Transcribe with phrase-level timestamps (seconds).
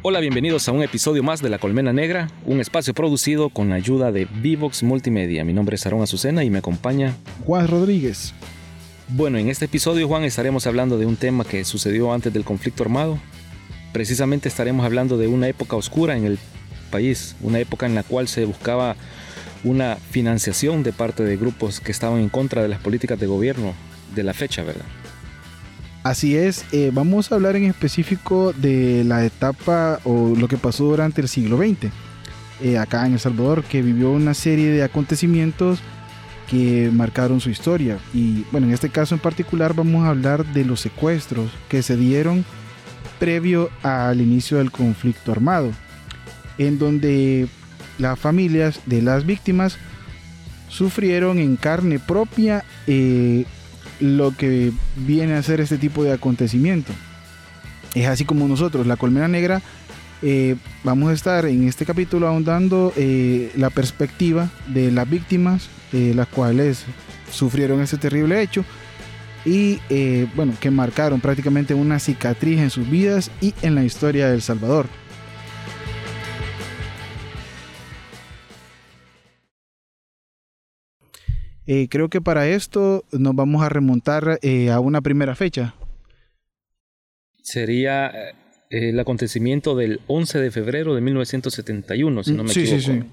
[0.00, 3.74] Hola, bienvenidos a un episodio más de La Colmena Negra, un espacio producido con la
[3.74, 5.44] ayuda de Vivox Multimedia.
[5.44, 8.32] Mi nombre es Aaron Azucena y me acompaña Juan Rodríguez.
[9.08, 12.84] Bueno, en este episodio, Juan, estaremos hablando de un tema que sucedió antes del conflicto
[12.84, 13.18] armado.
[13.92, 16.38] Precisamente estaremos hablando de una época oscura en el
[16.92, 18.94] país, una época en la cual se buscaba
[19.64, 23.74] una financiación de parte de grupos que estaban en contra de las políticas de gobierno
[24.14, 24.86] de la fecha, ¿verdad?
[26.08, 30.84] Así es, eh, vamos a hablar en específico de la etapa o lo que pasó
[30.84, 31.92] durante el siglo XX,
[32.62, 35.80] eh, acá en El Salvador, que vivió una serie de acontecimientos
[36.50, 37.98] que marcaron su historia.
[38.14, 41.94] Y bueno, en este caso en particular vamos a hablar de los secuestros que se
[41.94, 42.42] dieron
[43.18, 45.72] previo al inicio del conflicto armado,
[46.56, 47.48] en donde
[47.98, 49.76] las familias de las víctimas
[50.70, 53.44] sufrieron en carne propia eh,
[54.00, 56.92] lo que viene a ser este tipo de acontecimiento.
[57.94, 59.62] Es así como nosotros, la Colmena Negra,
[60.20, 66.12] eh, vamos a estar en este capítulo ahondando eh, la perspectiva de las víctimas, eh,
[66.14, 66.84] las cuales
[67.30, 68.64] sufrieron este terrible hecho
[69.44, 69.78] y
[70.34, 74.86] bueno, que marcaron prácticamente una cicatriz en sus vidas y en la historia de Salvador.
[81.70, 85.74] Eh, creo que para esto nos vamos a remontar eh, a una primera fecha.
[87.42, 88.34] Sería eh,
[88.70, 92.70] el acontecimiento del 11 de febrero de 1971, si no me equivoco.
[92.70, 93.04] Sí, sí, sí.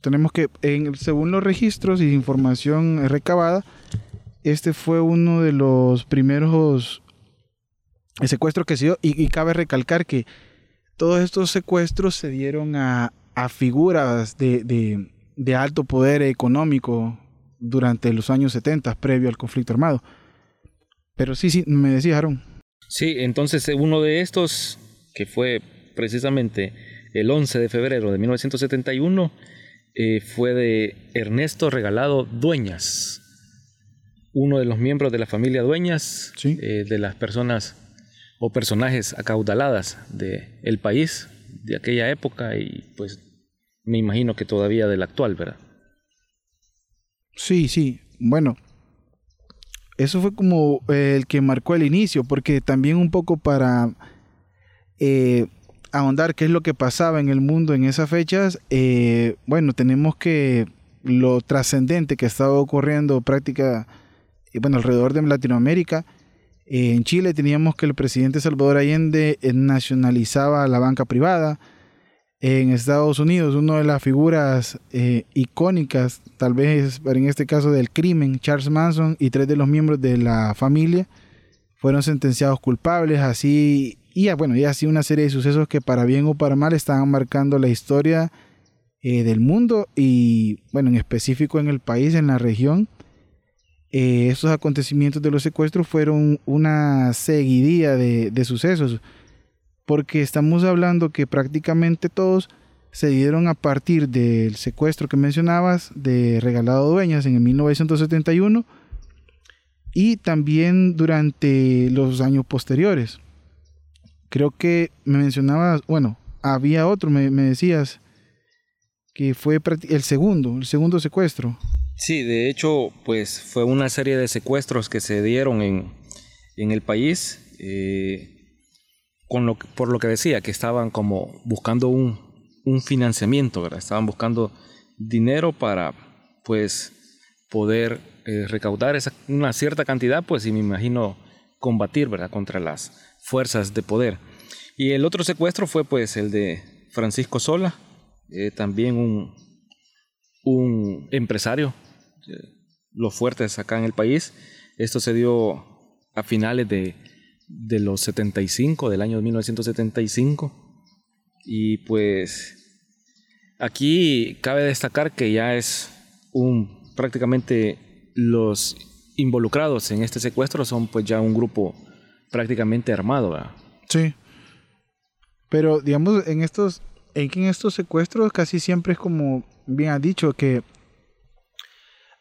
[0.00, 3.62] Tenemos que, en, según los registros y información recabada,
[4.42, 7.02] este fue uno de los primeros
[8.24, 8.98] secuestros que se dio.
[9.02, 10.24] Y, cabe recalcar que
[10.96, 13.12] todos estos secuestros se dieron a,
[13.50, 17.18] figuras de, de alto poder económico
[17.62, 20.02] durante los años 70, previo al conflicto armado.
[21.16, 22.42] Pero sí, sí, me decía Aaron.
[22.88, 24.78] Sí, entonces eh, uno de estos,
[25.14, 25.62] que fue
[25.94, 26.74] precisamente
[27.14, 29.32] el 11 de febrero de 1971,
[29.94, 33.20] eh, fue de Ernesto Regalado Dueñas,
[34.32, 37.76] uno de los miembros de la familia Dueñas, eh, de las personas
[38.40, 41.28] o personajes acaudaladas del el país
[41.62, 43.20] de aquella época y pues
[43.84, 45.56] me imagino que todavía del actual, ¿verdad?
[47.34, 48.00] Sí, sí.
[48.18, 48.56] Bueno,
[49.98, 53.90] eso fue como eh, el que marcó el inicio, porque también un poco para
[54.98, 55.46] eh,
[55.92, 60.16] ahondar qué es lo que pasaba en el mundo en esas fechas, eh, bueno, tenemos
[60.16, 60.66] que
[61.02, 63.86] lo trascendente que estaba ocurriendo práctica,
[64.60, 66.04] bueno, alrededor de Latinoamérica.
[66.66, 71.58] en Chile teníamos que el presidente Salvador Allende nacionalizaba la banca privada
[72.42, 77.88] en Estados Unidos, una de las figuras eh, icónicas, tal vez en este caso del
[77.88, 81.06] crimen, Charles Manson y tres de los miembros de la familia
[81.76, 86.26] fueron sentenciados culpables, así y bueno, y así una serie de sucesos que para bien
[86.26, 88.32] o para mal estaban marcando la historia
[89.02, 92.88] eh, del mundo y bueno, en específico en el país, en la región.
[93.92, 99.00] Eh, estos acontecimientos de los secuestros fueron una seguidilla de, de sucesos
[99.84, 102.48] porque estamos hablando que prácticamente todos
[102.92, 108.64] se dieron a partir del secuestro que mencionabas de Regalado Dueñas en el 1971
[109.94, 113.18] y también durante los años posteriores.
[114.28, 118.00] Creo que me mencionabas, bueno, había otro, me, decías,
[119.14, 121.58] que fue el segundo, el segundo secuestro.
[121.96, 125.92] Sí, de hecho, pues fue una serie de secuestros que se dieron en,
[126.56, 127.40] en el país.
[127.58, 128.31] Eh,
[129.40, 132.30] lo, por lo que decía, que estaban como buscando un,
[132.84, 133.66] financiamiento.
[133.74, 134.52] Estaban buscando
[134.96, 135.94] dinero para,
[136.44, 136.92] pues,
[137.50, 141.16] poder eh, recaudar esa, una cierta cantidad, pues, y me imagino
[141.58, 142.08] combatir.
[142.30, 144.18] Contra las fuerzas de poder.
[144.76, 147.74] Y el otro secuestro fue, pues, el de Francisco Sola,
[148.30, 149.34] eh, también un,
[150.44, 151.74] un empresario,
[152.92, 154.32] los fuertes acá en el país.
[154.76, 155.64] Esto se dio
[156.14, 156.94] a finales de
[157.54, 160.52] de los 75, del año 1975.
[161.44, 162.62] Y pues
[163.58, 165.90] aquí cabe destacar que ya es
[166.32, 167.78] un prácticamente
[168.14, 168.76] los
[169.16, 171.74] involucrados en este secuestro son pues ya un grupo
[172.30, 173.38] prácticamente armado.
[173.88, 174.14] Sí.
[175.48, 176.82] Pero digamos en estos
[177.14, 180.62] en estos secuestros casi siempre es como bien ha dicho que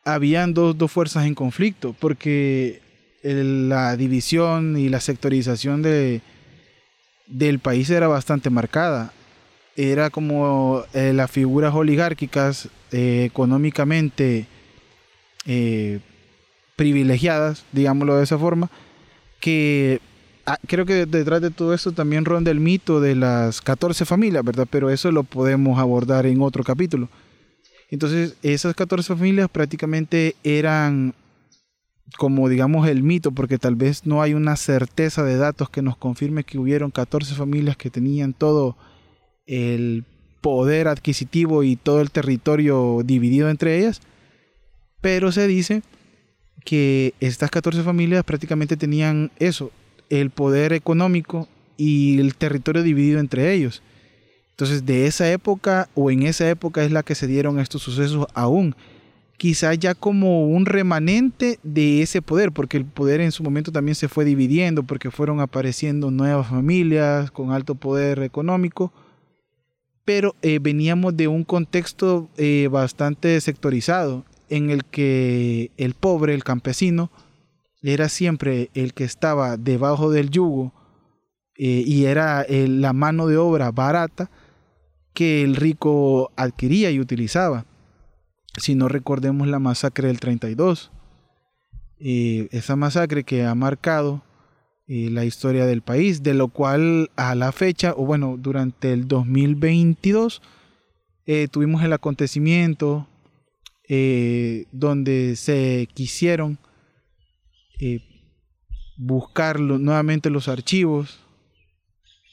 [0.03, 2.81] habían dos, dos fuerzas en conflicto porque
[3.23, 6.21] la división y la sectorización de,
[7.27, 9.13] del país era bastante marcada.
[9.75, 14.45] Era como eh, las figuras oligárquicas eh, económicamente
[15.45, 15.99] eh,
[16.75, 18.69] privilegiadas, digámoslo de esa forma,
[19.39, 20.01] que
[20.45, 24.43] ah, creo que detrás de todo esto también ronda el mito de las 14 familias,
[24.43, 24.67] ¿verdad?
[24.69, 27.09] Pero eso lo podemos abordar en otro capítulo.
[27.89, 31.13] Entonces, esas 14 familias prácticamente eran
[32.17, 35.97] como digamos el mito, porque tal vez no hay una certeza de datos que nos
[35.97, 38.77] confirme que hubieron 14 familias que tenían todo
[39.45, 40.05] el
[40.41, 44.01] poder adquisitivo y todo el territorio dividido entre ellas,
[45.01, 45.83] pero se dice
[46.65, 49.71] que estas 14 familias prácticamente tenían eso,
[50.09, 51.47] el poder económico
[51.77, 53.81] y el territorio dividido entre ellos.
[54.51, 58.27] Entonces, de esa época o en esa época es la que se dieron estos sucesos
[58.35, 58.75] aún.
[59.41, 63.95] Quizá ya como un remanente de ese poder, porque el poder en su momento también
[63.95, 68.93] se fue dividiendo, porque fueron apareciendo nuevas familias con alto poder económico,
[70.05, 76.43] pero eh, veníamos de un contexto eh, bastante sectorizado en el que el pobre, el
[76.43, 77.09] campesino,
[77.81, 80.71] era siempre el que estaba debajo del yugo
[81.57, 84.29] eh, y era la mano de obra barata
[85.15, 87.65] que el rico adquiría y utilizaba.
[88.57, 90.91] Si no recordemos la masacre del 32,
[91.99, 94.23] eh, esa masacre que ha marcado
[94.87, 100.41] la historia del país, de lo cual a la fecha, o bueno, durante el 2022,
[101.49, 103.07] tuvimos el acontecimiento
[103.93, 106.57] eh, donde se quisieron
[107.77, 107.99] eh,
[108.95, 111.19] buscar nuevamente los archivos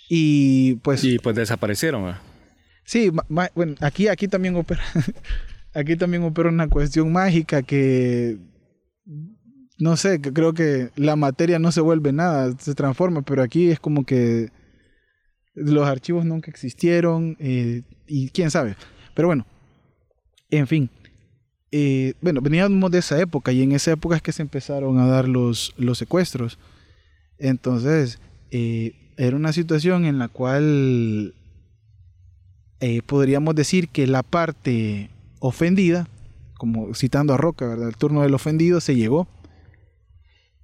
[0.09, 1.03] y pues...
[1.03, 2.15] Y pues desaparecieron.
[2.85, 4.85] Sí, bueno, aquí, aquí también opera...
[5.79, 8.39] aquí también opera una cuestión mágica que
[9.79, 13.79] no sé, creo que la materia no se vuelve nada, se transforma, pero aquí es
[13.79, 14.51] como que
[15.55, 18.75] los archivos nunca existieron eh, y quién sabe.
[19.15, 19.47] Pero bueno,
[20.51, 20.91] en fin,
[21.71, 25.07] eh, bueno, veníamos de esa época y en esa época es que se empezaron a
[25.07, 26.59] dar los, los secuestros.
[27.39, 28.19] Entonces,
[28.51, 31.35] eh, era una situación en la cual
[33.07, 36.09] podríamos decir que la parte ofendida,
[36.57, 37.89] como citando a Roca, ¿verdad?
[37.89, 39.29] El turno del ofendido se llegó.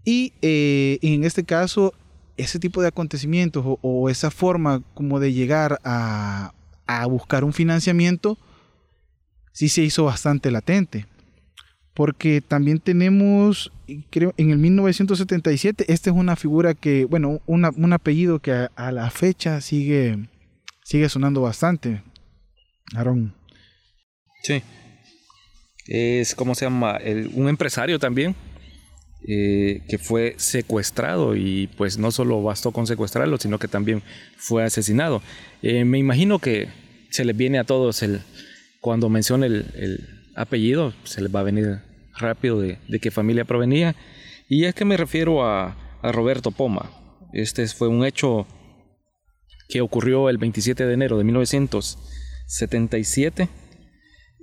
[0.04, 1.94] Y en este caso,
[2.36, 6.52] ese tipo de acontecimientos o, esa forma como de llegar a,
[6.86, 8.38] a buscar un financiamiento,
[9.52, 11.06] sí se hizo bastante latente.
[11.94, 13.70] Porque también tenemos,
[14.10, 19.10] creo, en el 1977, esta es una figura que, bueno, un apellido que a, la
[19.10, 20.28] fecha sigue,
[20.82, 22.02] sigue sonando bastante.
[22.96, 23.32] Aaron.
[24.44, 24.62] Sí.
[25.86, 26.98] Es, ¿cómo se llama?
[27.34, 28.36] un empresario también,
[29.26, 34.02] eh, que fue secuestrado y pues no solo bastó con secuestrarlo, sino que también
[34.36, 35.22] fue asesinado.
[35.62, 36.68] Eh, me imagino que
[37.08, 38.20] se les viene a todos el,
[38.80, 41.78] cuando mencione el, apellido, se les va a venir
[42.18, 43.96] rápido de, qué familia provenía.
[44.48, 46.90] Y es que me refiero a, Roberto Poma.
[47.32, 48.46] Este fue un hecho
[49.70, 53.48] que ocurrió el 27 de enero de 1977.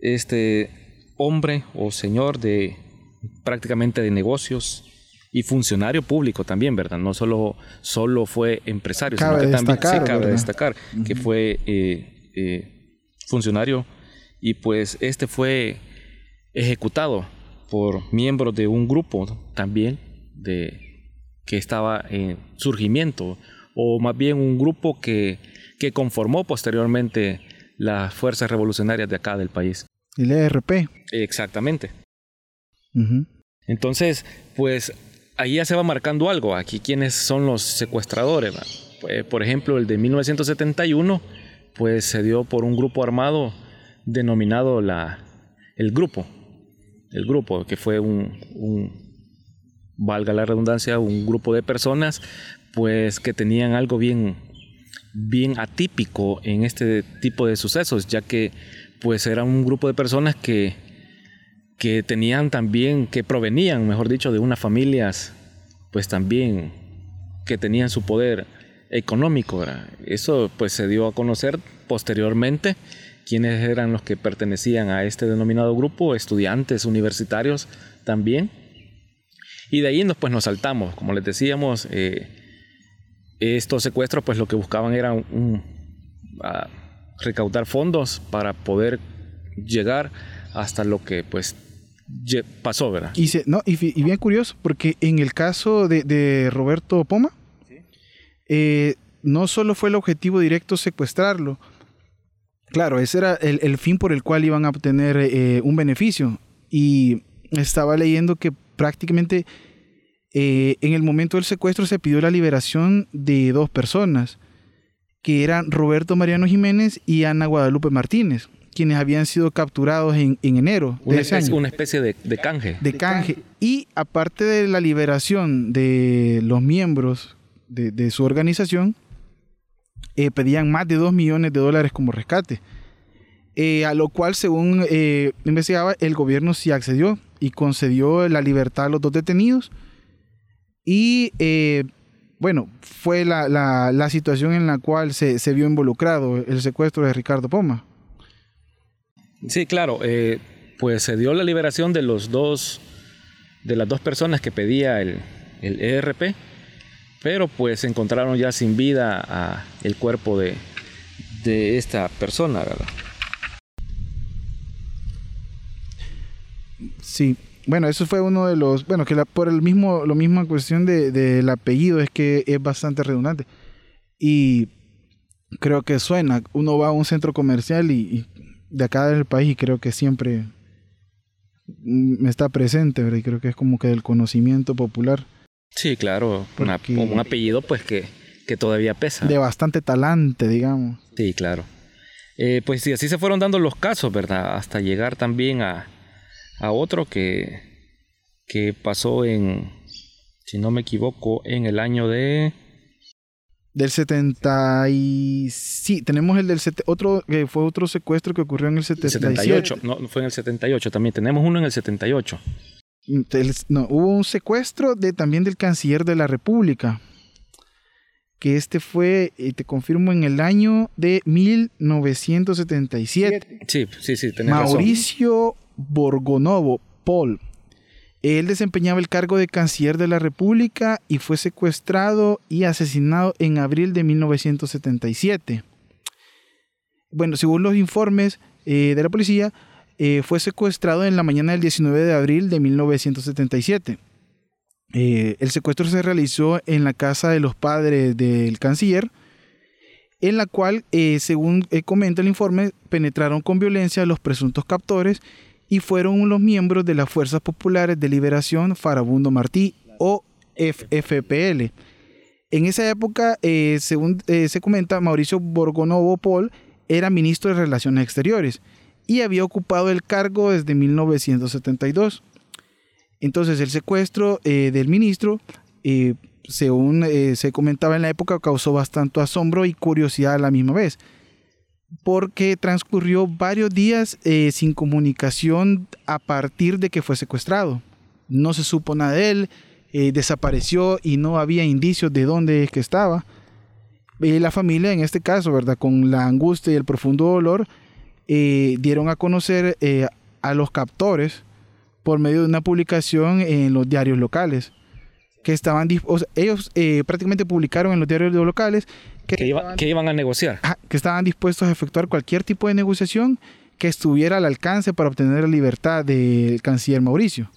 [0.02, 0.70] Este
[1.18, 2.76] hombre o señor de
[3.44, 4.84] prácticamente de negocios
[5.32, 6.98] y funcionario público también, ¿verdad?
[6.98, 10.76] No solo, solo fue empresario, sino que también se cabe destacar
[11.06, 13.86] que fue eh, eh, funcionario
[14.42, 15.78] y pues este fue
[16.54, 17.26] ejecutado
[17.70, 20.00] por miembros de un grupo también
[20.36, 20.92] de
[21.46, 23.38] que estaba en surgimiento
[23.76, 25.40] o más bien un grupo que,
[25.80, 27.40] que conformó posteriormente
[27.78, 29.86] las fuerzas revolucionarias de acá del país.
[30.18, 30.90] El ERP.
[31.12, 31.92] Exactamente.
[33.68, 34.26] Entonces,
[34.56, 34.94] pues
[35.38, 36.56] ahí ya se va marcando algo.
[36.56, 38.54] Aquí quiénes son los secuestradores.
[39.02, 41.22] Pues, por ejemplo, el de 1971,
[41.76, 43.54] pues se dio por un grupo armado
[44.06, 45.20] denominado la,
[45.76, 46.26] el grupo,
[47.12, 48.92] el grupo, que fue un,
[49.98, 52.22] valga la redundancia, un grupo de personas,
[52.74, 54.36] pues que tenían algo bien,
[55.14, 58.52] bien atípico en este tipo de sucesos, ya que
[59.02, 60.76] pues era un grupo de personas que,
[61.78, 65.34] que tenían también, que provenían, mejor dicho, de unas familias,
[65.92, 66.72] pues también
[67.46, 68.46] que tenían su poder
[68.90, 69.66] económico.
[70.06, 72.76] Eso pues se dio a conocer posteriormente
[73.26, 77.68] quiénes eran los que pertenecían a este denominado grupo, estudiantes universitarios
[78.04, 78.50] también.
[79.72, 82.28] Y de ahí nos, pues, nos saltamos, como les decíamos, eh,
[83.40, 85.64] estos secuestros pues lo que buscaban era un,
[87.22, 89.00] recaudar fondos para poder
[89.56, 90.12] llegar
[90.54, 91.56] hasta lo que pues
[92.62, 93.14] pasó, ¿verdad?
[93.16, 97.32] Y, no, y, bien curioso, porque en el caso de, Roberto Poma,
[98.50, 101.58] eh, no solo fue el objetivo directo secuestrarlo,
[102.72, 106.40] Claro, ese era el, fin por el cual iban a obtener eh, un beneficio.
[106.70, 109.46] Y estaba leyendo que prácticamente
[110.34, 114.40] eh, en el momento del secuestro se pidió la liberación de dos personas,
[115.22, 121.00] que eran Roberto Mariano Jiménez y Ana Guadalupe Martínez, quienes habían sido capturados en, enero
[121.04, 122.78] de una ese especie, Una especie de, canje.
[122.82, 123.38] De canje.
[123.60, 127.38] Y aparte de la liberación de los miembros
[127.68, 128.96] de, su organización,
[130.16, 132.62] eh, pedían más de 2 millones de dólares como rescate.
[133.56, 134.86] Eh, a lo cual, según
[135.46, 139.72] investigaba, el gobierno sí accedió y concedió la libertad a los dos detenidos
[140.86, 141.84] y eh,
[142.42, 147.14] bueno, fue la, la, situación en la cual se, se, vio involucrado el secuestro de
[147.14, 147.86] Ricardo Poma.
[149.48, 150.40] Sí, claro, eh,
[150.80, 152.82] pues se dio la liberación de los dos,
[153.64, 155.20] de las dos personas que pedía el,
[155.62, 156.34] el ERP,
[157.22, 160.56] pero pues encontraron ya sin vida a el cuerpo de,
[161.44, 162.88] de esta persona, ¿verdad?
[167.04, 167.38] Sí,
[167.68, 171.14] bueno, eso fue uno de los, bueno, que por el mismo, lo misma cuestión del
[171.14, 173.46] de, apellido es que es bastante redundante.
[174.18, 174.70] Y
[175.60, 178.26] creo que suena, uno va a un centro comercial y,
[178.70, 180.46] de acá del país y creo que siempre
[181.84, 183.18] me está presente, ¿verdad?
[183.18, 185.26] Y creo que es como que del conocimiento popular.
[185.72, 188.06] Sí, claro, un apellido pues que,
[188.48, 189.26] que todavía pesa.
[189.26, 191.00] De bastante talante, digamos.
[191.16, 191.64] Sí, claro.
[192.38, 194.56] Eh, pues sí, así se fueron dando los casos, ¿verdad?
[194.56, 195.88] Hasta llegar también a,
[196.62, 197.60] a otro que,
[198.46, 199.72] que pasó en,
[200.46, 202.54] si no me equivoco, en el año de...
[203.74, 205.48] Del 70 y...
[205.50, 206.62] Sí, tenemos el del...
[206.86, 209.80] Otro, que fue otro secuestro que ocurrió en el 78.
[209.82, 211.14] no, fue en el 78 también.
[211.14, 212.40] Tenemos uno en el 78.
[213.08, 213.22] Mm,
[213.70, 217.02] no, hubo un secuestro de, también del canciller de la República.
[218.38, 223.62] Que este fue, y te confirmo, en el año de 1977.
[223.68, 224.32] Sí, sí, sí.
[224.44, 225.56] Mauricio
[225.90, 227.40] Borgonovo Paul.
[228.22, 233.58] Él desempeñaba el cargo de canciller de la República y fue secuestrado y asesinado en
[233.58, 235.64] abril de 1977.
[237.12, 239.52] Bueno, según los informes eh, de la policía,
[239.98, 243.98] eh, fue secuestrado en la mañana del 19 de abril de 1977.
[244.94, 249.10] Eh, el secuestro se realizó en la casa de los padres del canciller,
[250.20, 250.86] en la cual,
[251.18, 255.20] según comenta el informe, penetraron con violencia a los presuntos captores
[255.72, 260.26] y fueron los miembros de las Fuerzas Populares de Liberación Farabundo Martí o
[260.58, 261.72] FFPL.
[262.52, 266.52] En esa época, eh, según eh, se comenta, Mauricio Borgonovo Paul
[266.90, 268.62] era ministro de Relaciones Exteriores
[269.08, 272.22] y había ocupado el cargo desde 1972.
[273.22, 275.40] Entonces el secuestro eh, del ministro,
[276.44, 281.00] según se comentaba en la época, causó bastante asombro y curiosidad a la misma vez
[282.04, 287.82] porque transcurrió varios días eh, sin comunicación a partir de que fue secuestrado.
[288.28, 289.50] No se supo nada de él,
[289.94, 293.26] eh, desapareció y no había indicios de dónde es que estaba.
[294.22, 295.78] Eh, la familia, en este caso, ¿verdad?
[295.78, 297.68] Con la angustia y el profundo dolor,
[298.28, 299.78] dieron a conocer
[300.42, 301.44] a los captores
[302.02, 304.72] por medio de una publicación en los diarios locales
[305.44, 305.90] que estaban
[306.36, 306.72] ellos
[307.06, 308.88] prácticamente publicaron en los diarios locales
[309.28, 309.46] que,
[309.88, 310.60] iban a negociar.
[310.88, 313.40] que estaban dispuestos a efectuar cualquier tipo de negociación
[313.78, 317.50] que estuviera al alcance para obtener la libertad del canciller Mauricio.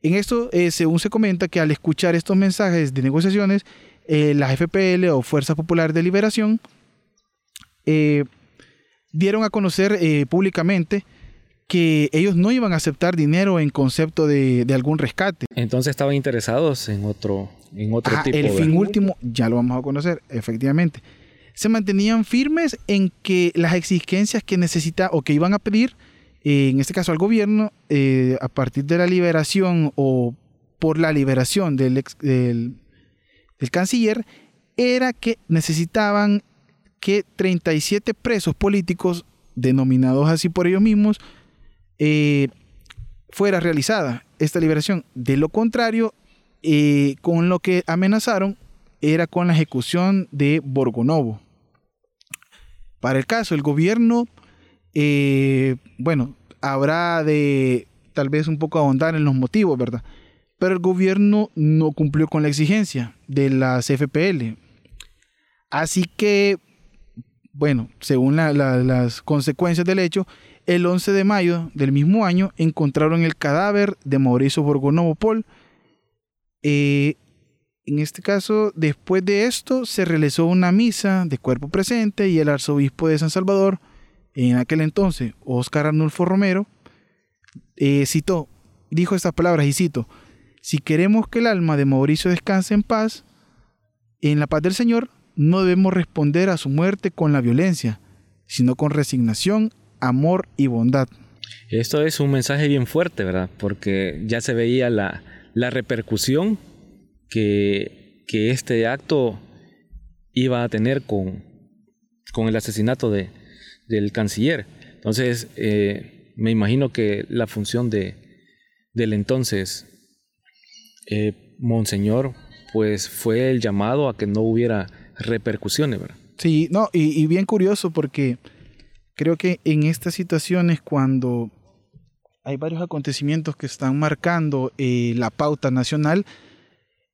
[0.00, 3.66] En esto, eh, según se comenta, que al escuchar estos mensajes de negociaciones,
[4.06, 6.60] eh, la FPL o Fuerza Popular de Liberación
[7.84, 8.24] eh,
[9.12, 9.98] dieron a conocer
[10.28, 11.04] públicamente
[11.66, 15.46] que ellos no iban a aceptar dinero en concepto de, de algún rescate.
[15.54, 19.82] Entonces estaban interesados en otro, en otro tipo El fin último ya lo vamos a
[19.82, 21.02] conocer, efectivamente.
[21.54, 25.96] Se mantenían firmes en que las exigencias que necesita o que iban a pedir,
[26.44, 30.34] eh, en este caso al gobierno, eh, a partir de la liberación o
[30.78, 32.76] por la liberación del, del,
[33.72, 34.24] canciller,
[34.76, 36.42] era que necesitaban
[37.00, 39.24] que 37 presos políticos,
[39.56, 41.18] denominados así por ellos mismos,
[41.98, 42.48] eh,
[43.30, 45.04] fuera realizada esta liberación.
[45.14, 46.14] De lo contrario,
[47.20, 48.56] con lo que amenazaron
[49.00, 51.40] era con la ejecución de Borgonovo.
[53.00, 54.26] Para el caso, el gobierno,
[54.94, 60.02] eh, bueno, habrá de tal vez un poco ahondar en los motivos, ¿verdad?
[60.58, 64.56] Pero el gobierno no cumplió con la exigencia de las FPL.
[65.70, 66.58] Así que,
[67.52, 70.26] bueno, según las consecuencias del hecho,
[70.66, 75.46] el 11 de mayo del mismo año encontraron el cadáver de Mauricio Borgonovo Paul,
[76.62, 77.14] eh,
[77.88, 82.50] en este caso, después de esto, se realizó una misa de cuerpo presente y el
[82.50, 83.80] arzobispo de San Salvador,
[84.34, 86.66] en aquel entonces, Óscar Arnulfo Romero,
[87.76, 88.48] eh, citó,
[88.90, 90.06] dijo estas palabras y cito,
[90.60, 93.24] si queremos que el alma de Mauricio descanse en paz,
[94.20, 98.00] en la paz del Señor, no debemos responder a su muerte con la violencia,
[98.46, 101.08] sino con resignación, amor y bondad.
[101.70, 103.48] Esto es un mensaje bien fuerte, ¿verdad?
[103.56, 105.22] Porque ya se veía la,
[105.70, 106.58] repercusión
[107.28, 109.40] que, este acto
[110.32, 111.42] iba a tener con,
[112.32, 113.30] con el asesinato de,
[113.88, 114.66] del canciller.
[114.96, 118.14] Entonces, eh, me imagino que la función de,
[118.92, 119.86] del entonces
[121.10, 122.34] eh, Monseñor,
[122.72, 124.86] pues fue el llamado a que no hubiera
[125.18, 126.16] repercusiones, ¿verdad?
[126.36, 128.38] Sí, no, y, bien curioso porque
[129.14, 131.50] creo que en estas situaciones cuando
[132.48, 136.24] hay varios acontecimientos que están marcando eh, la pauta nacional,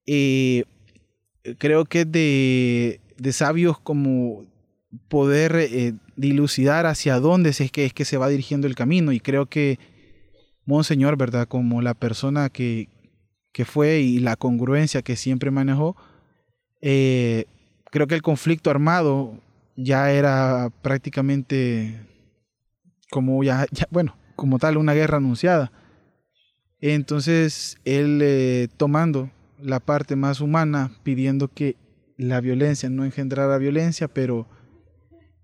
[0.07, 0.63] eh,
[1.59, 3.01] creo que de,
[3.33, 4.47] sabios como
[5.09, 9.19] poder eh, dilucidar hacia dónde es que, es que se va dirigiendo el camino y
[9.19, 9.81] creo que
[10.67, 11.49] Monseñor, ¿verdad?
[11.49, 12.89] Como la persona que,
[13.51, 15.97] que fue y la congruencia que siempre manejó,
[16.81, 17.47] eh,
[17.91, 19.35] creo que el conflicto armado
[19.75, 22.07] ya era prácticamente
[23.11, 25.73] como ya, bueno, como tal una guerra anunciada.
[26.81, 31.77] Entonces él eh, tomando la parte más humana, pidiendo que
[32.17, 34.47] la violencia no engendrara violencia, pero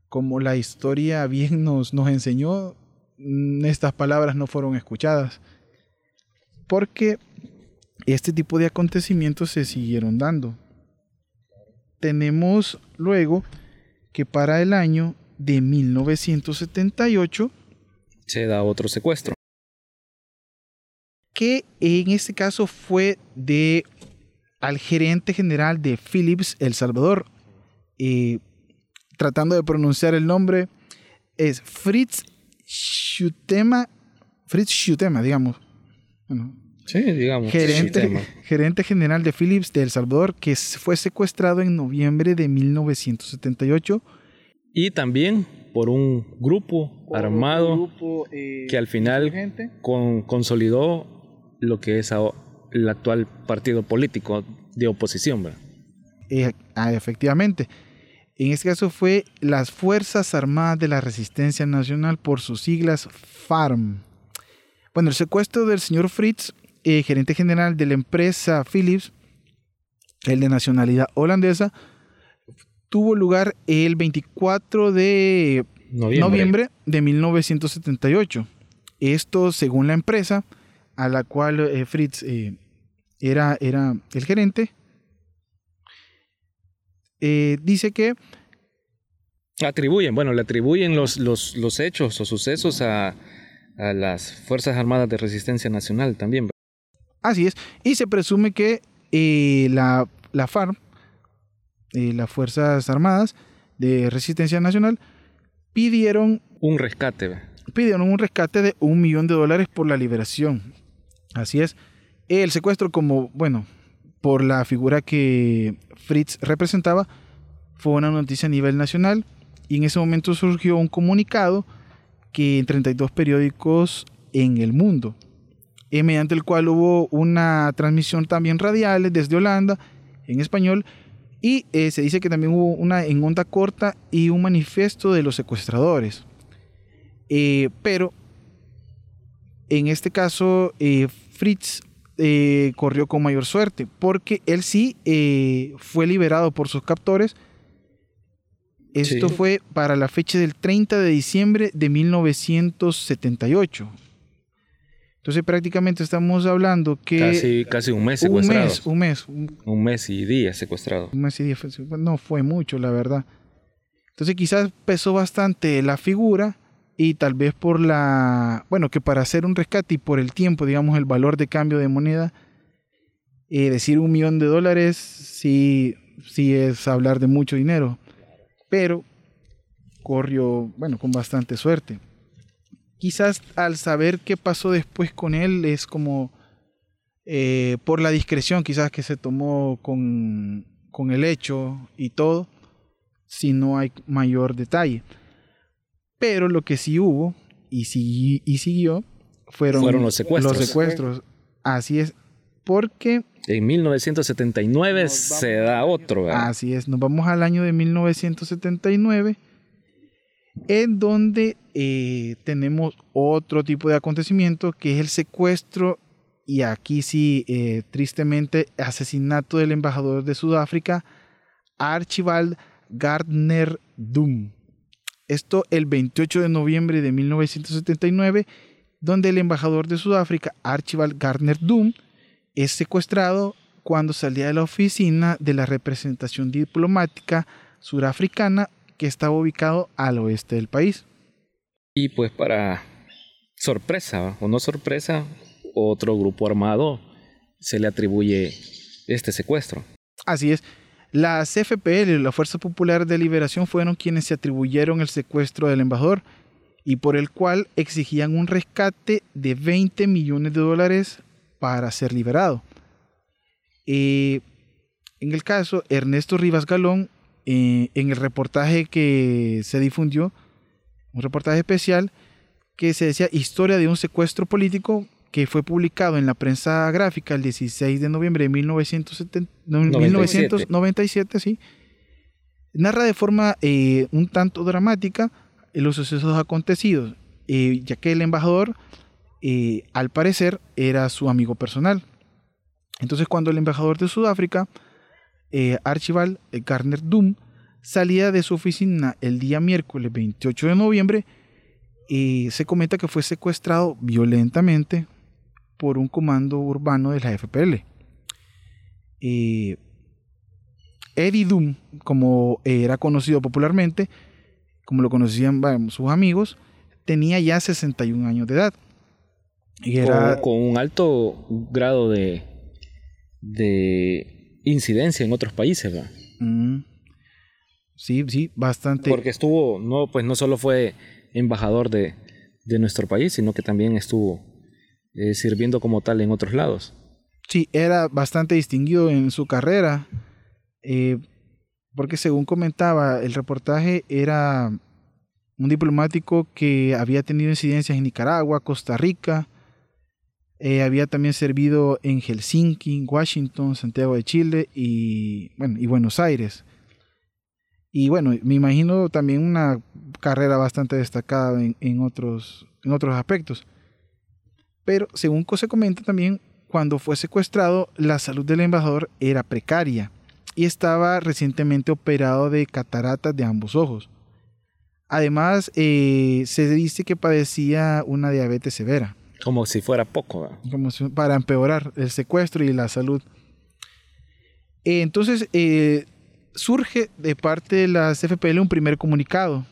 [0.09, 2.75] como la historia bien nos, nos enseñó,
[3.19, 5.41] mm, estas palabras no fueron escuchadas.
[6.67, 7.19] Porque
[8.07, 10.55] este tipo de acontecimientos se siguieron dando.
[12.01, 13.45] Tenemos luego
[14.13, 17.51] que para el año de 1978
[18.31, 19.35] se da otro secuestro.
[21.35, 23.85] Que en este caso fue de
[24.61, 27.27] al gerente general de Philips El Salvador.
[27.99, 28.39] Eh,
[29.17, 30.69] tratando de pronunciar el nombre,
[31.37, 32.25] es Fritz
[32.67, 33.89] Schutema,
[34.47, 35.57] Fritz Schutema, digamos.
[36.29, 36.57] Bueno,
[36.91, 37.53] Sí, digamos.
[37.53, 38.11] Gerente,
[38.43, 44.03] gerente general de Philips de El Salvador, que fue secuestrado en noviembre de 1978.
[44.75, 47.91] Y también por un grupo armado
[48.33, 49.33] eh, que al final
[50.27, 51.07] consolidó
[51.61, 52.13] lo que es
[52.73, 55.49] el actual partido político de oposición.
[56.29, 57.69] Eh, ah, efectivamente.
[58.37, 64.03] En este caso fue las Fuerzas Armadas de la Resistencia Nacional por sus siglas FARM.
[64.95, 69.13] Bueno, el secuestro del señor Fritz eh, gerente general de la empresa Philips,
[70.27, 71.75] el de nacionalidad holandesa,
[72.91, 78.47] tuvo lugar el 24 de noviembre, de 1978.
[79.01, 80.45] Esto según la empresa
[80.97, 82.57] a la cual eh, Fritz eh,
[83.19, 84.73] era, era el gerente,
[87.19, 88.15] dice que
[89.67, 93.15] atribuyen, bueno, le atribuyen los, los, los hechos o sucesos a,
[93.77, 96.49] a, las Fuerzas Armadas de Resistencia Nacional también.
[97.23, 97.55] Así es.
[97.85, 98.81] Y se presume que
[99.13, 100.79] eh, la, la FARC,
[101.93, 103.35] eh, las Fuerzas Armadas
[103.79, 104.99] de Resistencia Nacional,
[105.73, 106.43] pidieron...
[106.61, 107.39] Un rescate.
[107.73, 110.75] Pidieron un rescate de un millón de dólares por la liberación.
[111.35, 111.77] Así es.
[112.29, 113.67] El secuestro, como, bueno,
[114.21, 117.09] por la figura que Fritz representaba,
[117.77, 119.25] fue una noticia a nivel nacional
[119.69, 121.65] y en ese momento surgió un comunicado
[122.33, 125.15] que en 32 periódicos en el mundo
[125.91, 129.79] eh, mediante el cual hubo una transmisión también radial desde Holanda
[130.27, 130.85] en español
[131.41, 135.23] y eh, se dice que también hubo una en onda corta y un manifiesto de
[135.23, 136.25] los secuestradores.
[137.29, 138.13] Eh, pero
[139.69, 140.75] en este caso
[141.33, 141.81] Fritz
[142.77, 144.95] corrió con mayor suerte porque él sí
[145.79, 147.35] fue liberado por sus captores.
[148.93, 153.89] Esto fue para la fecha del 30 de diciembre de 1978.
[155.21, 157.19] Entonces prácticamente estamos hablando que...
[157.19, 158.63] Casi, casi un mes secuestrado.
[158.87, 159.59] Un mes, un mes.
[159.67, 161.11] Un, mes y días secuestrado.
[161.13, 161.63] Un mes y días.
[161.79, 163.27] No fue mucho, la verdad.
[164.09, 166.57] Entonces quizás pesó bastante la figura
[166.97, 168.65] y tal vez por la...
[168.71, 171.77] Bueno, que para hacer un rescate y por el tiempo, digamos, el valor de cambio
[171.77, 172.33] de moneda,
[173.51, 177.99] eh, decir un millón de dólares sí, sí es hablar de mucho dinero.
[178.71, 179.05] Pero
[180.03, 181.99] corrió, bueno, con bastante suerte
[183.01, 186.31] quizás al saber qué pasó después con él es como
[187.25, 190.67] eh, por la discreción quizás que se tomó con,
[191.11, 192.47] el hecho y todo,
[193.27, 195.03] si no hay mayor detalle.
[196.19, 197.35] Pero lo que sí hubo
[197.71, 197.81] y,
[198.45, 199.03] y siguió
[199.49, 200.59] fueron, los, secuestros.
[200.59, 201.23] los secuestros.
[201.63, 202.15] Así es,
[202.65, 203.25] porque...
[203.47, 206.31] En 1979 se da otro.
[206.31, 209.37] Así es, nos vamos al año de 1979
[210.69, 215.99] en donde eh, tenemos otro tipo de acontecimiento que es el secuestro
[216.47, 221.05] y aquí sí, eh, tristemente, asesinato del embajador de Sudáfrica,
[221.79, 222.57] Archibald
[222.89, 224.51] Gardner Doom.
[225.29, 228.49] Esto el 28 de noviembre de 1979,
[229.01, 231.93] donde el embajador de Sudáfrica, Archibald Gardner Doom,
[232.57, 237.47] es secuestrado cuando salía de la oficina de la representación diplomática
[237.79, 238.69] surafricana
[239.01, 241.07] que estaba ubicado al oeste del país.
[241.95, 242.83] Y pues para
[243.57, 245.25] sorpresa o no sorpresa,
[245.75, 247.01] otro grupo armado
[247.61, 248.53] se le atribuye
[249.07, 249.83] este secuestro.
[250.27, 250.63] Así es.
[251.13, 256.23] Las FPL, la Fuerza Popular de Liberación, fueron quienes se atribuyeron el secuestro del embajador
[256.85, 261.21] y por el cual exigían un rescate de 20 millones de dólares
[261.59, 262.63] para ser liberado.
[263.87, 264.41] Eh,
[265.21, 267.09] en el caso, Ernesto Rivas Galón,
[267.53, 270.33] eh, en el reportaje que se difundió,
[271.13, 272.13] un reportaje especial
[272.77, 277.35] que se decía Historia de un secuestro político, que fue publicado en la prensa gráfica
[277.35, 281.59] el 16 de noviembre de 1997, sí,
[282.73, 285.33] narra de forma eh, un tanto dramática
[285.75, 287.17] los sucesos acontecidos,
[287.49, 288.77] ya que el embajador,
[289.93, 292.05] al parecer, era su amigo personal.
[293.01, 294.69] Entonces cuando el embajador de Sudáfrica,
[295.53, 297.35] eh, Archibald Garner Doom,
[297.83, 301.27] salía de su oficina el día miércoles 28 de noviembre,
[302.09, 305.07] y se comenta que fue secuestrado violentamente
[305.77, 307.85] por un comando urbano de la FPL.
[311.17, 314.09] Eddie Doom, como era conocido popularmente,
[314.85, 316.59] como lo conocían sus amigos,
[317.05, 318.75] tenía ya 61 años de edad.
[319.83, 320.41] Y era...
[320.41, 322.43] con un alto grado de,
[323.41, 326.11] de incidencia en otros países, ¿verdad?
[326.39, 326.85] Mm.
[327.97, 329.11] Sí, sí, bastante.
[329.11, 330.95] Porque estuvo, no, pues no solo fue
[331.35, 332.15] embajador de,
[332.65, 334.41] de nuestro país, sino que también estuvo
[335.15, 336.95] eh, sirviendo como tal en otros lados.
[337.49, 340.07] Sí, era bastante distinguido en su carrera,
[340.83, 341.19] eh,
[341.95, 344.71] porque según comentaba el reportaje, era
[345.59, 349.49] un diplomático que había tenido incidencias en Nicaragua, Costa Rica,
[350.63, 356.65] eh, había también servido en Helsinki, Washington, Santiago de Chile y, bueno, y Buenos Aires.
[357.91, 359.81] Y bueno, me imagino también una
[360.21, 363.67] carrera bastante destacada en, otros, en otros aspectos.
[364.85, 370.13] Pero según se comenta también, cuando fue secuestrado, la salud del embajador era precaria
[370.55, 374.11] y estaba recientemente operado de cataratas de ambos ojos.
[375.09, 379.17] Además, eh, se dice que padecía una diabetes severa.
[379.43, 380.51] Como si fuera poco.
[380.71, 383.23] Como para empeorar el secuestro y la salud.
[384.85, 386.07] Eh, entonces, eh,
[386.55, 389.65] surge de parte de las FPL un primer comunicado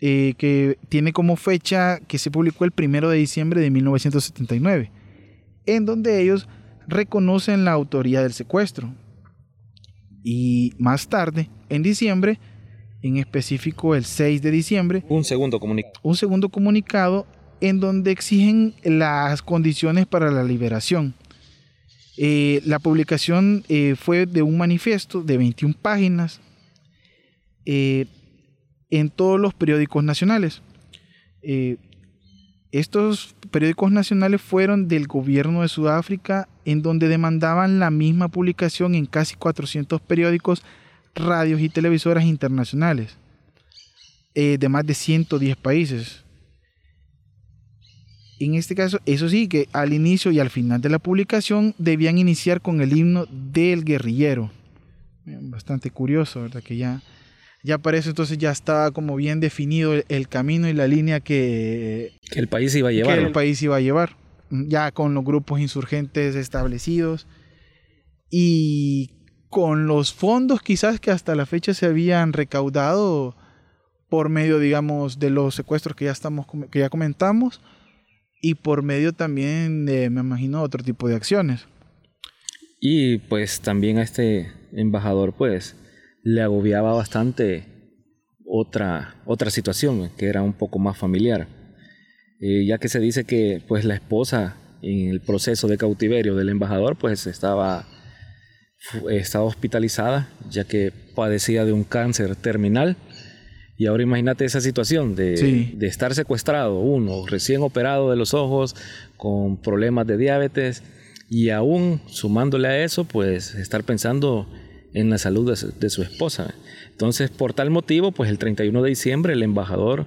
[0.00, 4.90] eh, que tiene como fecha que se publicó el primero de diciembre de 1979,
[5.66, 6.48] en donde ellos
[6.88, 8.92] reconocen la autoría del secuestro.
[10.24, 12.38] Y más tarde, en diciembre,
[13.02, 15.94] en específico el 6 de diciembre, un segundo, comunicado.
[16.02, 17.26] un segundo comunicado
[17.62, 21.14] en donde exigen las condiciones para la liberación.
[22.16, 26.40] Eh, la publicación eh, fue de un manifiesto de 21 páginas
[27.64, 28.06] eh,
[28.90, 30.60] en todos los periódicos nacionales.
[32.72, 39.06] estos periódicos nacionales fueron del gobierno de Sudáfrica, en donde demandaban la misma publicación en
[39.06, 40.64] casi 400 periódicos,
[41.14, 43.16] radios y televisoras internacionales,
[44.34, 46.22] de más de 110 países
[48.46, 52.18] en este caso, eso sí, que al inicio y al final de la publicación debían
[52.18, 54.50] iniciar con el himno del guerrillero.
[55.24, 56.62] Bastante curioso, ¿verdad?
[56.62, 57.02] Que ya,
[57.62, 62.40] ya para entonces ya estaba como bien definido el, camino y la línea que, que
[62.40, 63.18] el país iba a llevar.
[63.18, 64.16] Que el país iba a llevar,
[64.50, 67.26] ya con los grupos insurgentes establecidos
[68.30, 69.10] y
[69.48, 73.36] con los fondos quizás que hasta la fecha se habían recaudado
[74.08, 77.60] por medio, digamos, de los secuestros que ya, estamos, que ya comentamos
[78.42, 81.64] y por medio también me imagino, otro tipo de acciones.
[82.80, 85.76] Y pues también a este embajador pues
[86.24, 87.64] le agobiaba bastante
[88.44, 91.46] otra, otra situación que era un poco más familiar,
[92.40, 96.48] eh, ya que se dice que pues la esposa en el proceso de cautiverio del
[96.48, 97.86] embajador pues estaba,
[99.10, 102.96] estaba hospitalizada ya que padecía de un cáncer terminal
[103.82, 108.76] y ahora imagínate esa situación de, estar secuestrado, uno recién operado de los ojos,
[109.16, 110.84] con problemas de diabetes,
[111.28, 114.48] y aún sumándole a eso, pues estar pensando
[114.94, 116.54] en la salud de su, esposa.
[116.92, 120.06] Entonces, por tal motivo, pues el 31 de diciembre el embajador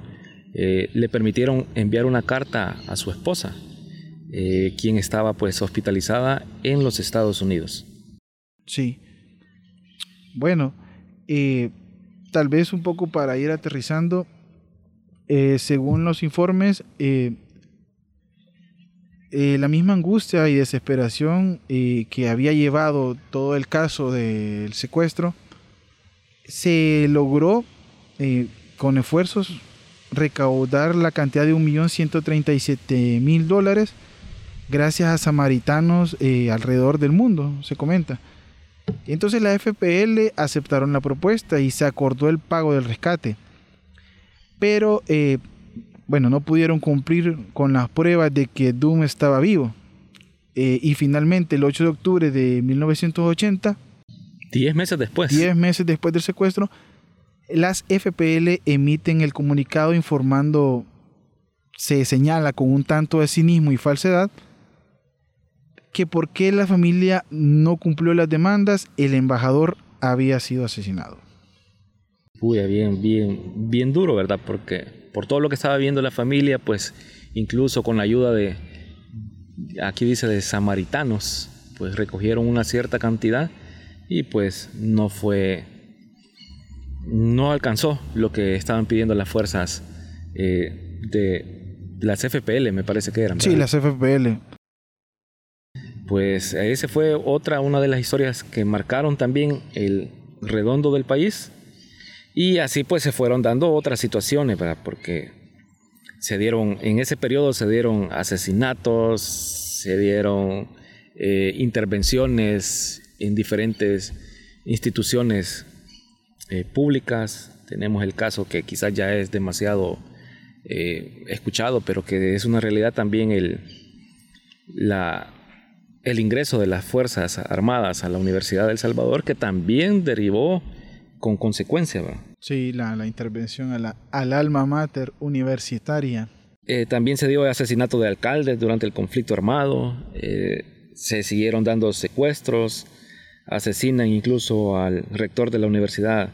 [0.53, 3.57] eh, le permitieron enviar una carta a su esposa,
[4.31, 7.85] eh, quien estaba pues hospitalizada en los Estados Unidos.
[8.67, 9.01] Sí.
[10.33, 10.73] Bueno,
[11.27, 11.71] eh,
[12.35, 14.27] tal vez un poco para ir aterrizando,
[15.29, 16.83] eh, según los informes,
[19.31, 25.33] la misma angustia y desesperación que había llevado todo el caso del secuestro,
[26.45, 27.63] se logró
[28.75, 29.61] con esfuerzos
[30.11, 33.93] recaudar la cantidad de 1.137.000 dólares
[34.67, 38.19] gracias a samaritanos eh, alrededor del mundo, se comenta.
[39.07, 43.35] Entonces la FPL aceptaron la propuesta y se acordó el pago del rescate.
[44.59, 45.37] Pero, eh,
[46.07, 49.73] bueno, no pudieron cumplir con las pruebas de que Doom estaba vivo.
[50.55, 53.77] Eh, y finalmente, el 8 de octubre de 1980,
[54.55, 55.29] Diez meses después.
[55.29, 56.69] Diez meses después del secuestro,
[57.49, 60.85] las FPL emiten el comunicado informando,
[61.77, 64.31] se señala con un tanto de cinismo y falsedad,
[65.95, 71.19] que por qué la familia no cumplió las demandas, el embajador había sido asesinado.
[72.41, 74.37] Uy, bien, bien, bien duro, ¿verdad?
[74.45, 76.93] Porque por todo lo que estaba viendo la familia, pues
[77.33, 78.57] incluso con la ayuda de,
[79.81, 83.49] aquí dice, de samaritanos, pues recogieron una cierta cantidad
[84.09, 85.63] y pues no fue,
[87.07, 89.81] no alcanzó lo que estaban pidiendo las fuerzas
[90.35, 93.39] eh, de las FPL, me parece que eran.
[93.39, 94.54] Sí, las FPL
[96.07, 100.09] pues esa fue otra, una de las historias que marcaron también el
[100.41, 101.51] redondo del país.
[102.33, 104.57] Y así pues se fueron dando otras situaciones.
[104.83, 105.31] Porque
[106.19, 110.67] se dieron, en ese periodo se dieron asesinatos, se dieron
[111.15, 114.13] eh, intervenciones en diferentes
[114.65, 115.65] instituciones
[116.49, 117.51] eh, públicas.
[117.67, 119.97] Tenemos el caso que quizás ya es demasiado
[120.65, 123.59] eh, escuchado, pero que es una realidad también el,
[124.67, 125.31] la,
[126.05, 130.61] el ingreso de las Fuerzas Armadas a la Universidad del Salvador, que también derivó
[131.19, 132.03] con consecuencia.
[132.39, 136.29] Sí, la, intervención a la, al alma mater universitaria.
[136.67, 141.63] Eh, también se dio el asesinato de alcaldes durante el conflicto armado, eh, se siguieron
[141.63, 142.85] dando secuestros,
[143.47, 146.29] asesinan incluso al rector de la universidad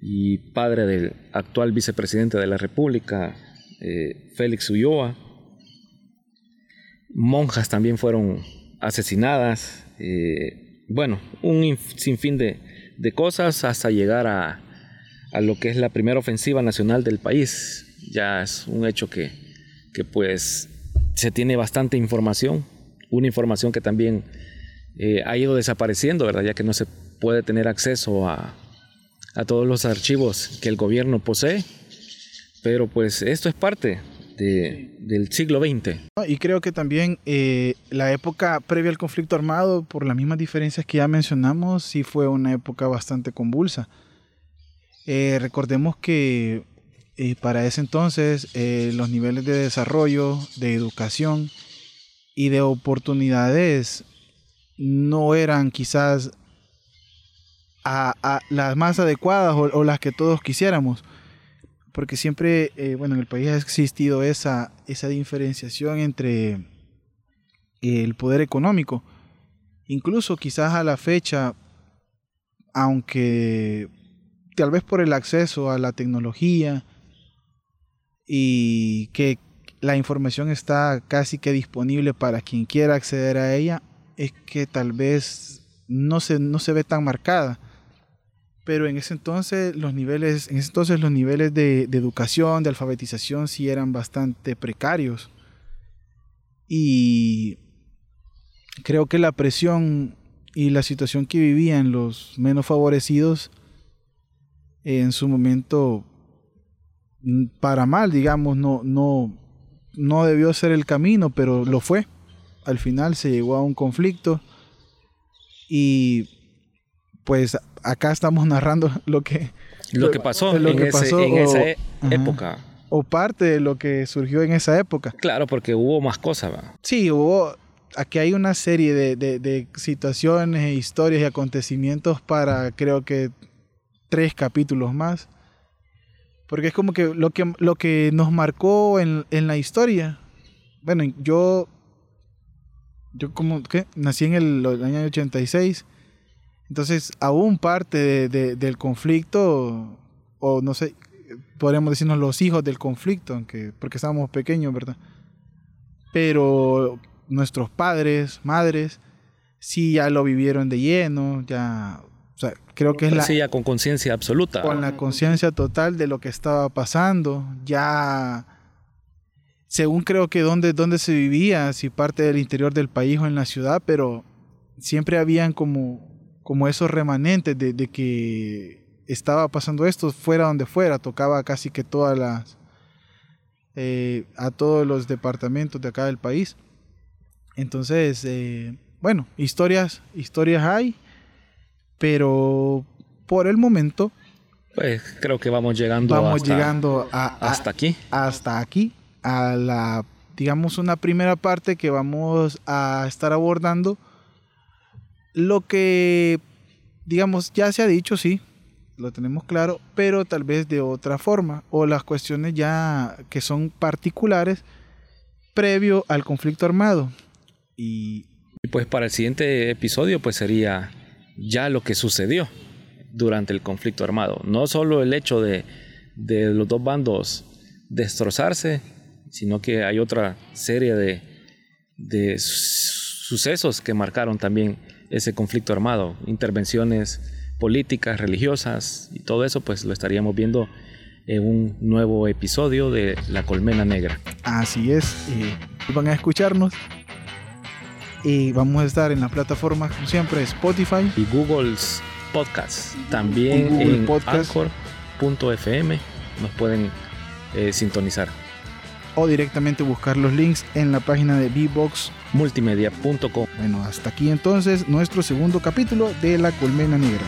[0.00, 3.34] y padre del actual vicepresidente de la República,
[3.80, 5.16] eh, Félix Ulloa.
[7.10, 8.42] Monjas también fueron
[8.84, 12.58] asesinadas, eh, bueno, un sinfín de,
[12.98, 14.60] de, cosas hasta llegar a,
[15.32, 17.86] a, lo que es la primera ofensiva nacional del país.
[18.10, 19.30] Ya es un hecho que,
[19.94, 20.68] que pues
[21.14, 22.64] se tiene bastante información,
[23.10, 24.22] una información que también
[24.98, 26.42] eh, ha ido desapareciendo, ¿verdad?
[26.42, 26.84] Ya que no se
[27.20, 28.54] puede tener acceso a,
[29.34, 31.64] a todos los archivos que el gobierno posee,
[32.62, 34.00] pero pues esto es parte
[34.36, 35.98] del siglo XX.
[36.26, 40.84] Y creo que también eh, la época previa al conflicto armado, por las mismas diferencias
[40.86, 43.88] que ya mencionamos, sí fue una época bastante convulsa.
[45.06, 46.64] Eh, recordemos que
[47.16, 48.48] eh, para ese entonces
[48.94, 51.50] los niveles de desarrollo, de educación
[52.34, 54.04] y de oportunidades
[54.76, 56.32] no eran quizás
[57.84, 61.04] a, las más adecuadas o las que todos quisiéramos
[61.94, 66.66] porque siempre, eh, bueno, en el país ha existido esa, esa diferenciación entre
[67.82, 69.04] el poder económico.
[69.86, 71.54] Incluso quizás a la fecha,
[72.72, 73.88] aunque
[74.56, 76.84] tal vez por el acceso a la tecnología
[78.26, 79.38] y que
[79.80, 83.84] la información está casi que disponible para quien quiera acceder a ella,
[84.16, 87.60] es que tal vez no se, no se ve tan marcada
[88.64, 93.46] pero en ese entonces los niveles, en ese entonces los niveles de, educación, de alfabetización
[93.46, 95.30] sí eran bastante precarios.
[96.66, 97.58] Y
[98.82, 100.16] creo que la presión
[100.54, 103.50] y la situación que vivían los menos favorecidos
[104.82, 106.04] en su momento
[107.22, 109.36] mm, para mal, digamos, no, no,
[109.94, 112.06] no debió ser el camino, pero lo fue.
[112.64, 114.40] Al final se llegó a un conflicto
[115.68, 116.30] y
[117.24, 119.50] pues acá estamos narrando lo que
[119.92, 121.76] lo, que pasó, en, esa
[122.10, 122.58] época.
[122.88, 125.12] O parte de lo que surgió en esa época.
[125.12, 126.52] Claro, porque hubo más cosas.
[126.82, 127.56] Sí, hubo.
[127.96, 133.30] Aquí hay una serie de, de, situaciones, historias y acontecimientos para creo que
[134.08, 135.28] tres capítulos más.
[136.48, 140.18] Porque es como que lo que, lo que nos marcó en, en la historia.
[140.82, 141.68] Bueno, yo.
[143.16, 143.86] Yo como ¿qué?
[143.94, 145.84] nací en el, el año 86
[146.68, 149.98] entonces, aún parte del conflicto,
[150.38, 150.94] o no sé,
[151.58, 154.96] podríamos decirnos los hijos del conflicto, aunque, porque estábamos pequeños, ¿verdad?
[156.14, 159.00] pero nuestros padres, madres,
[159.58, 162.00] sí ya lo vivieron de lleno, ya,
[162.36, 163.24] o sea, creo que es la...
[163.24, 164.62] Sí, ya con conciencia absoluta.
[164.62, 168.46] Con la conciencia total de lo que estaba pasando, ya,
[169.66, 173.34] según creo que dónde, dónde se vivía, si parte del interior del país o en
[173.34, 174.24] la ciudad, pero
[174.78, 176.13] siempre habían como,
[176.44, 181.82] como esos remanentes de, de que estaba pasando esto, fuera donde fuera, tocaba casi que
[181.82, 182.56] todas las...
[183.76, 186.54] Eh, a todos los departamentos de acá del país.
[187.56, 190.94] Entonces, eh, bueno, historias, historias hay,
[191.98, 192.86] pero
[193.26, 194.12] por el momento...
[194.76, 197.96] Pues creo que vamos llegando, vamos llegando a, hasta aquí.
[198.12, 200.04] Hasta aquí, a la,
[200.36, 203.98] digamos, una primera parte que vamos a estar abordando.
[205.34, 206.38] Lo que,
[207.04, 208.40] digamos, ya se ha dicho, sí,
[208.96, 213.70] lo tenemos claro, pero tal vez de otra forma, o las cuestiones ya que son
[213.70, 214.64] particulares
[215.52, 217.12] previo al conflicto armado.
[217.76, 218.26] Y,
[218.70, 220.90] pues para el siguiente episodio pues sería
[221.36, 222.48] ya lo que sucedió
[223.12, 224.40] durante el conflicto armado.
[224.44, 225.64] No solo el hecho de,
[226.16, 227.44] de los dos bandos
[227.88, 228.80] destrozarse,
[229.30, 231.22] sino que hay otra serie de,
[231.96, 234.78] de sucesos que marcaron también
[235.14, 237.20] ese conflicto armado, intervenciones
[237.58, 240.68] políticas, religiosas y todo eso, pues lo estaríamos viendo
[241.26, 244.18] en un nuevo episodio de La Colmena Negra.
[244.42, 245.14] Así es,
[245.94, 246.74] van a escucharnos
[248.24, 252.96] y vamos a estar en la plataforma, como siempre, Spotify y Google's Podcast.
[253.08, 255.98] También en Anchor.fm
[256.42, 256.90] nos pueden
[257.54, 258.28] eh, sintonizar.
[259.16, 263.46] O directamente buscar los links en la página de bboxmultimedia.com.
[263.58, 267.24] Bueno, hasta aquí entonces nuestro segundo capítulo de La Colmena Negra.